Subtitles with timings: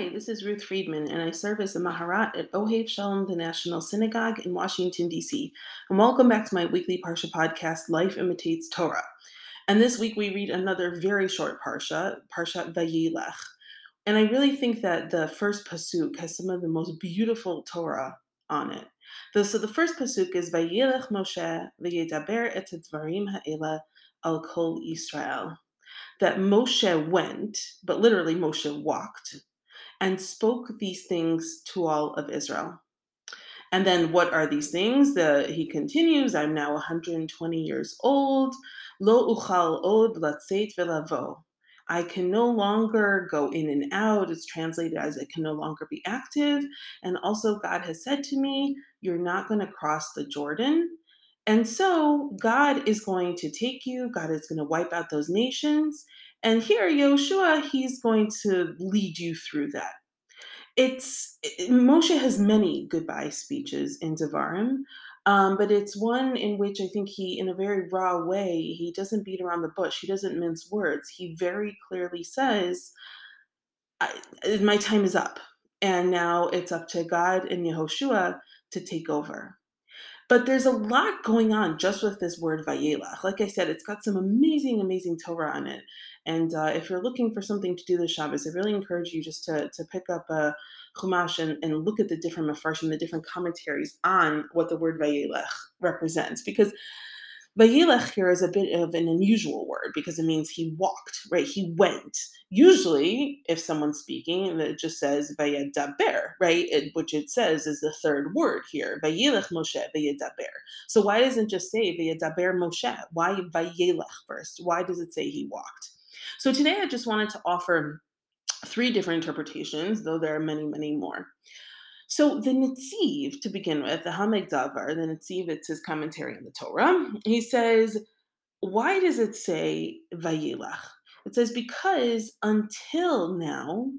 [0.00, 3.36] Hi, this is Ruth Friedman, and I serve as a Maharat at Ohev Shalom, the
[3.36, 5.52] National Synagogue in Washington, D.C.
[5.90, 9.04] And welcome back to my weekly Parsha podcast, Life Imitates Torah.
[9.68, 13.34] And this week we read another very short Parsha, Parsha Vayelech.
[14.06, 18.16] And I really think that the first Pasuk has some of the most beautiful Torah
[18.48, 18.86] on it.
[19.44, 23.82] So the first Pasuk is Vayelech Moshe Vayedaber et Dvarim Ha'ela
[24.24, 25.58] al Kol Israel
[26.20, 29.36] that Moshe went, but literally Moshe walked,
[30.00, 32.80] and spoke these things to all of Israel.
[33.72, 35.14] And then what are these things?
[35.14, 38.54] The, he continues, I'm now 120 years old.
[39.00, 41.42] Lo uchal od latzeit velavo.
[41.88, 44.30] I can no longer go in and out.
[44.30, 46.62] It's translated as I can no longer be active.
[47.02, 50.88] And also, God has said to me, You're not going to cross the Jordan.
[51.46, 55.28] And so, God is going to take you, God is going to wipe out those
[55.28, 56.04] nations.
[56.42, 59.94] And here, Yoshua, he's going to lead you through that
[60.76, 64.78] it's it, Moshe has many goodbye speeches in Devarim,
[65.26, 68.92] um, but it's one in which I think he, in a very raw way, he
[68.96, 69.98] doesn't beat around the bush.
[70.00, 71.10] He doesn't mince words.
[71.10, 72.92] He very clearly says,
[74.60, 75.40] "My time is up,
[75.82, 78.40] and now it's up to God and Yehoshua
[78.72, 79.59] to take over."
[80.30, 83.24] But there's a lot going on just with this word Vayelach.
[83.24, 85.82] Like I said, it's got some amazing, amazing Torah on it.
[86.24, 89.24] And uh, if you're looking for something to do this Shabbos, I really encourage you
[89.24, 90.54] just to, to pick up a
[90.96, 95.00] Chumash and, and look at the different Mefarshim, the different commentaries on what the word
[95.00, 95.42] Vayelach
[95.80, 96.42] represents.
[96.42, 96.72] Because
[97.58, 101.44] Vayelech here is a bit of an unusual word because it means he walked, right?
[101.46, 102.16] He went.
[102.48, 106.66] Usually, if someone's speaking, it just says Vayedaber, right?
[106.70, 109.00] It, which it says is the third word here.
[109.02, 110.54] Vayelech Moshe Vayedaber.
[110.88, 112.96] So why doesn't it just say Vayedaber Moshe?
[113.12, 114.60] Why Vayelech first?
[114.62, 115.90] Why does it say he walked?
[116.38, 118.00] So today I just wanted to offer
[118.66, 121.26] three different interpretations, though there are many, many more.
[122.10, 126.42] So the Netziv, to begin with, the Ha'amek Davar, the Netziv, it's his commentary on
[126.42, 127.08] the Torah.
[127.24, 127.96] He says,
[128.58, 130.88] why does it say Vayelach?
[131.24, 133.92] It says because until now,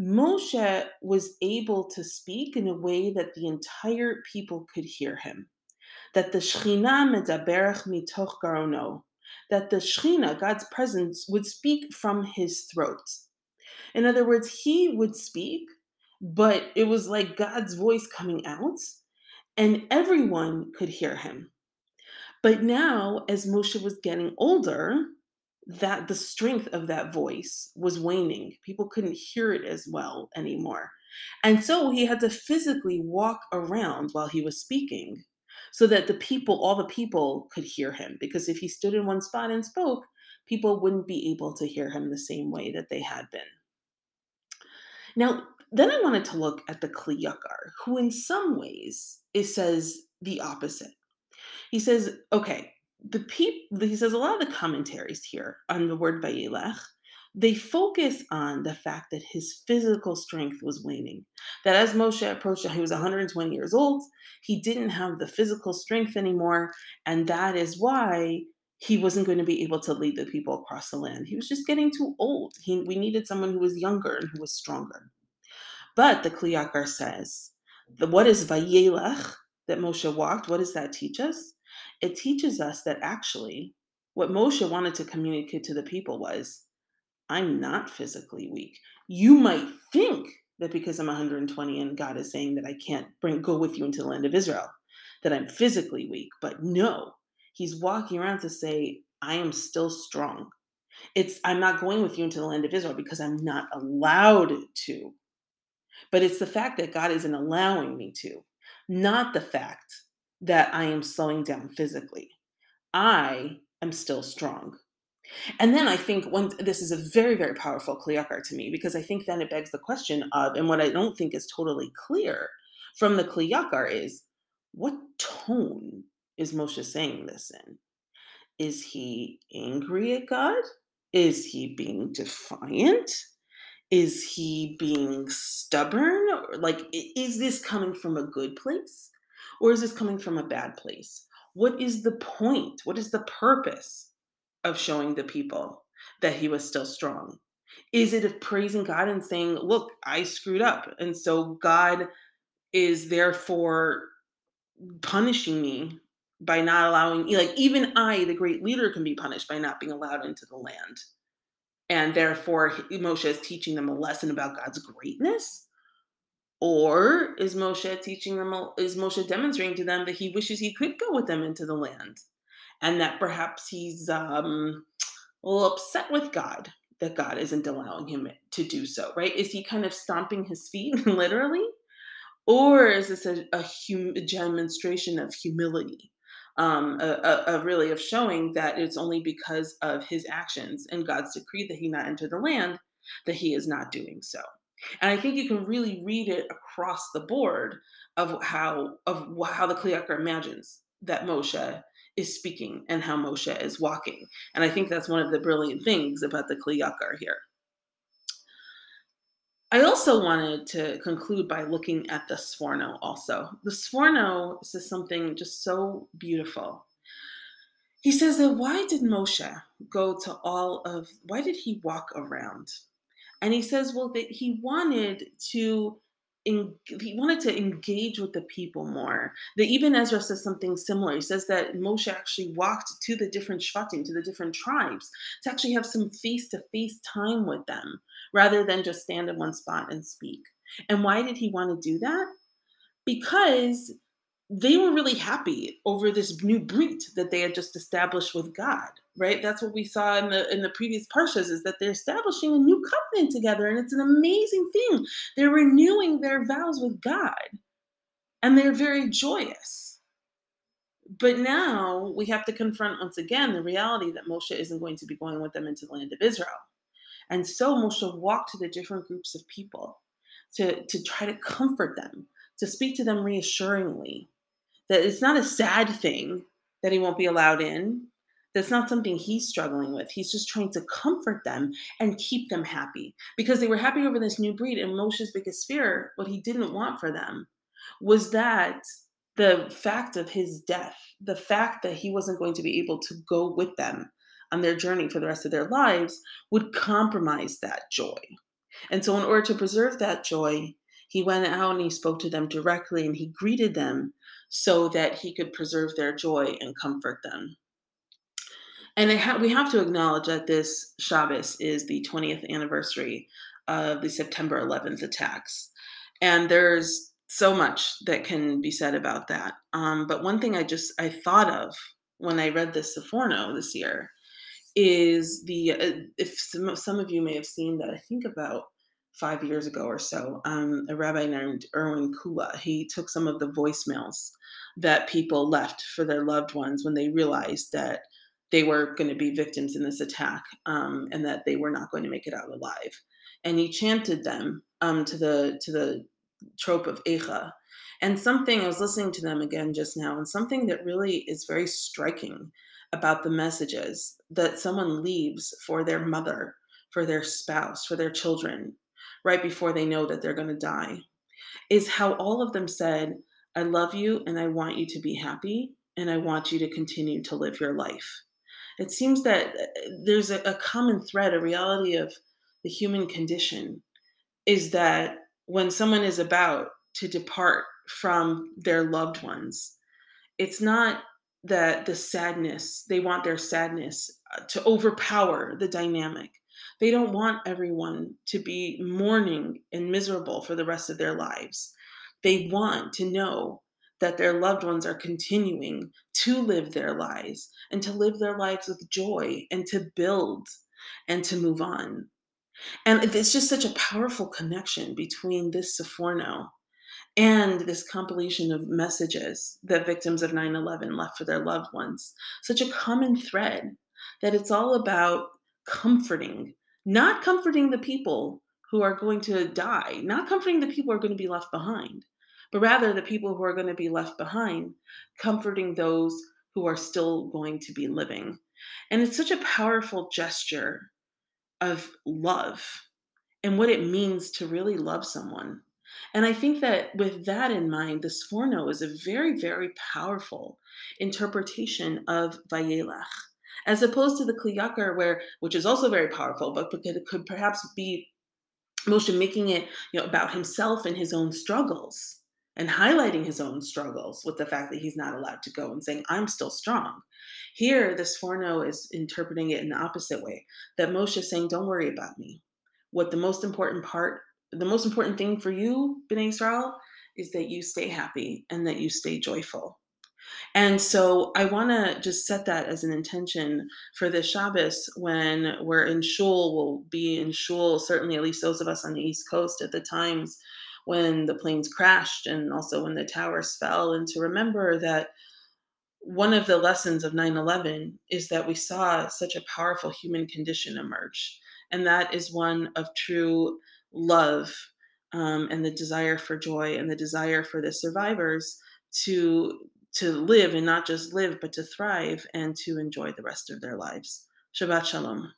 [0.00, 5.46] Moshe was able to speak in a way that the entire people could hear him.
[6.14, 9.02] That the Shechina medaberach mitoch garono,
[9.50, 13.04] that the Shechina, God's presence, would speak from his throat.
[13.94, 15.68] In other words, he would speak
[16.22, 18.78] but it was like God's voice coming out,
[19.56, 21.50] and everyone could hear him.
[22.42, 25.04] But now, as Moshe was getting older,
[25.66, 28.52] that the strength of that voice was waning.
[28.64, 30.90] People couldn't hear it as well anymore.
[31.44, 35.22] And so he had to physically walk around while he was speaking
[35.72, 38.16] so that the people, all the people, could hear him.
[38.18, 40.04] Because if he stood in one spot and spoke,
[40.46, 43.40] people wouldn't be able to hear him the same way that they had been.
[45.14, 49.44] Now, then I wanted to look at the Kli Yakar, who in some ways it
[49.44, 50.92] says the opposite.
[51.70, 52.72] He says, okay,
[53.08, 56.78] the he says a lot of the commentaries here on the word Vayelech,
[57.34, 61.24] they focus on the fact that his physical strength was waning.
[61.64, 64.02] That as Moshe approached, he was 120 years old,
[64.42, 66.72] he didn't have the physical strength anymore,
[67.06, 68.42] and that is why
[68.78, 71.26] he wasn't going to be able to lead the people across the land.
[71.26, 72.52] He was just getting too old.
[72.60, 75.10] He, we needed someone who was younger and who was stronger.
[75.96, 77.50] But the Kli Yakar says,
[77.98, 79.34] the, what is Vayelech
[79.68, 80.48] that Moshe walked?
[80.48, 81.52] What does that teach us?
[82.00, 83.74] It teaches us that actually
[84.14, 86.62] what Moshe wanted to communicate to the people was,
[87.28, 88.78] I'm not physically weak.
[89.08, 93.40] You might think that because I'm 120 and God is saying that I can't bring
[93.40, 94.68] go with you into the land of Israel,
[95.22, 96.28] that I'm physically weak.
[96.40, 97.12] But no,
[97.54, 100.50] he's walking around to say, I am still strong.
[101.14, 104.52] It's I'm not going with you into the land of Israel because I'm not allowed
[104.86, 105.14] to.
[106.10, 108.44] But it's the fact that God isn't allowing me to,
[108.88, 109.94] not the fact
[110.40, 112.30] that I am slowing down physically.
[112.92, 114.76] I am still strong.
[115.60, 118.70] And then I think one, this is a very, very powerful Kli Yakar to me
[118.70, 121.46] because I think then it begs the question of, and what I don't think is
[121.46, 122.50] totally clear
[122.98, 124.22] from the Kli Yakar is
[124.72, 126.04] what tone
[126.36, 127.78] is Moshe saying this in?
[128.58, 130.62] Is he angry at God?
[131.12, 133.10] Is he being defiant?
[133.92, 136.26] Is he being stubborn?
[136.32, 139.10] Or like is this coming from a good place
[139.60, 141.26] or is this coming from a bad place?
[141.54, 142.80] What is the point?
[142.84, 144.10] What is the purpose
[144.64, 145.84] of showing the people
[146.22, 147.38] that he was still strong?
[147.92, 152.08] Is it of praising god and saying look i screwed up and so god
[152.72, 154.04] is therefore
[155.00, 155.98] punishing me
[156.40, 159.92] by not allowing like even i the great leader can be punished by not being
[159.92, 160.98] allowed into the land
[161.92, 165.66] and therefore Moshe is teaching them a lesson about God's greatness?
[166.58, 170.98] Or is Moshe teaching them, is Moshe demonstrating to them that he wishes he could
[170.98, 172.16] go with them into the land?
[172.80, 174.86] And that perhaps he's um,
[175.44, 179.36] a little upset with God that God isn't allowing him to do so, right?
[179.36, 181.66] Is he kind of stomping his feet, literally?
[182.46, 186.11] Or is this a, a, hum, a demonstration of humility?
[186.58, 191.06] Um, a, a, a, really of showing that it's only because of his actions and
[191.06, 192.78] God's decree that he not enter the land
[193.24, 194.40] that he is not doing so.
[195.00, 197.76] And I think you can really read it across the board
[198.16, 201.82] of how of how the Yakar imagines that Moshe
[202.16, 204.26] is speaking and how Moshe is walking.
[204.54, 207.38] And I think that's one of the brilliant things about the Yakar here.
[209.72, 213.48] I also wanted to conclude by looking at the Sforno also.
[213.64, 216.84] The Sforno says something just so beautiful.
[218.02, 222.70] He says that why did Moshe go to all of, why did he walk around?
[223.40, 225.98] And he says, well, that he wanted to
[226.44, 229.32] in, he wanted to engage with the people more.
[229.56, 231.14] That Ibn Ezra says something similar.
[231.14, 235.08] He says that Moshe actually walked to the different shvatim, to the different tribes,
[235.44, 238.00] to actually have some face-to-face time with them,
[238.32, 240.40] rather than just stand in one spot and speak.
[240.88, 242.26] And why did he want to do that?
[243.04, 243.92] Because
[244.54, 248.88] they were really happy over this new brit that they had just established with God,
[249.16, 249.40] right?
[249.40, 252.58] That's what we saw in the in the previous parshas is that they're establishing a
[252.58, 255.06] new covenant together, and it's an amazing thing.
[255.36, 257.32] They're renewing their vows with God,
[258.42, 260.00] and they're very joyous.
[261.18, 265.06] But now we have to confront once again the reality that Moshe isn't going to
[265.06, 266.48] be going with them into the land of Israel.
[267.30, 270.00] And so Moshe walked to the different groups of people
[270.56, 272.26] to, to try to comfort them,
[272.58, 274.28] to speak to them reassuringly,
[274.88, 276.44] that it's not a sad thing
[276.82, 278.08] that he won't be allowed in.
[278.54, 280.10] That's not something he's struggling with.
[280.10, 284.18] He's just trying to comfort them and keep them happy because they were happy over
[284.18, 284.78] this new brit.
[284.78, 287.46] And Moshe's biggest fear, what he didn't want for them,
[288.02, 288.82] was that
[289.36, 293.14] the fact of his death, the fact that he wasn't going to be able to
[293.26, 294.10] go with them
[294.52, 298.18] on their journey for the rest of their lives, would compromise that joy.
[298.90, 300.74] And so, in order to preserve that joy,
[301.08, 304.14] he went out and he spoke to them directly and he greeted them
[304.48, 307.56] so that he could preserve their joy and comfort them.
[308.96, 313.28] And ha- we have to acknowledge that this Shabbos is the 20th anniversary
[313.68, 315.70] of the September 11th attacks.
[316.20, 319.54] And there's so much that can be said about that.
[319.72, 321.74] Um, but one thing I just I thought of
[322.18, 324.10] when I read this Seforno this year
[324.74, 328.64] is the uh, if some, some of you may have seen that I think about
[329.12, 333.38] five years ago or so, um, a rabbi named Irwin Kula, he took some of
[333.38, 334.30] the voicemails
[334.78, 338.00] that people left for their loved ones when they realized that
[338.50, 341.90] they were going to be victims in this attack um, and that they were not
[341.90, 343.02] going to make it out alive.
[343.44, 346.04] And he chanted them um, to the to the
[346.58, 347.50] trope of Echa.
[348.00, 351.46] And something I was listening to them again just now, and something that really is
[351.48, 352.50] very striking
[352.92, 356.54] about the messages that someone leaves for their mother,
[356.90, 358.74] for their spouse, for their children,
[359.24, 360.98] right before they know that they're going to die,
[361.70, 363.14] is how all of them said,
[363.54, 366.70] I love you and I want you to be happy and I want you to
[366.70, 368.22] continue to live your life.
[368.78, 372.12] It seems that uh, there's a, a common thread, a reality of
[372.64, 373.82] the human condition
[374.46, 379.76] is that when someone is about to depart from their loved ones,
[380.38, 381.02] it's not
[381.44, 386.30] that the sadness, they want their sadness uh, to overpower the dynamic.
[386.80, 391.72] They don't want everyone to be mourning and miserable for the rest of their lives.
[392.22, 393.62] They want to know
[394.00, 398.68] that their loved ones are continuing to live their lives and to live their lives
[398.68, 400.46] with joy and to build
[401.08, 402.08] and to move on.
[402.86, 406.46] And it's just such a powerful connection between this Seforno
[407.16, 412.14] and this compilation of messages that victims of 9 11 left for their loved ones.
[412.42, 413.76] Such a common thread
[414.22, 415.28] that it's all about
[415.66, 420.96] comforting, not comforting the people who are going to die, not comforting the people who
[420.98, 422.06] are going to be left behind,
[422.50, 424.72] but rather the people who are going to be left behind,
[425.18, 426.14] comforting those
[426.54, 428.38] who are still going to be living.
[428.90, 430.90] And it's such a powerful gesture
[431.60, 432.82] of love
[433.42, 435.60] and what it means to really love someone.
[436.14, 440.58] And I think that with that in mind, the Sforno is a very, very powerful
[440.98, 443.04] interpretation of Vayelach,
[443.66, 447.06] as opposed to the Kli Yakar, where which is also very powerful, but because it
[447.06, 448.08] could perhaps be
[448.86, 452.20] Moshe making it you know, about himself and his own struggles
[452.56, 455.82] and highlighting his own struggles with the fact that he's not allowed to go and
[455.82, 457.00] saying, I'm still strong.
[457.54, 460.46] Here, the Sforno is interpreting it in the opposite way
[460.76, 462.42] that Moshe is saying, Don't worry about me.
[462.90, 464.20] What the most important part,
[464.52, 466.74] the most important thing for you, Bnei Israel,
[467.16, 469.78] is that you stay happy and that you stay joyful.
[470.54, 475.56] And so I want to just set that as an intention for this Shabbos when
[475.60, 476.54] we're in shul.
[476.54, 479.72] We'll be in shul, certainly at least those of us on the East Coast at
[479.72, 480.38] the times
[480.84, 485.08] when the planes crashed and also when the towers fell, and to remember that
[486.00, 490.26] one of the lessons of 9 11 is that we saw such a powerful human
[490.26, 491.38] condition emerge.
[491.70, 493.58] And that is one of true
[493.92, 494.54] love
[495.12, 498.58] um, and the desire for joy and the desire for the survivors
[499.04, 503.50] to to live and not just live but to thrive and to enjoy the rest
[503.50, 504.26] of their lives.
[504.58, 505.32] Shabbat shalom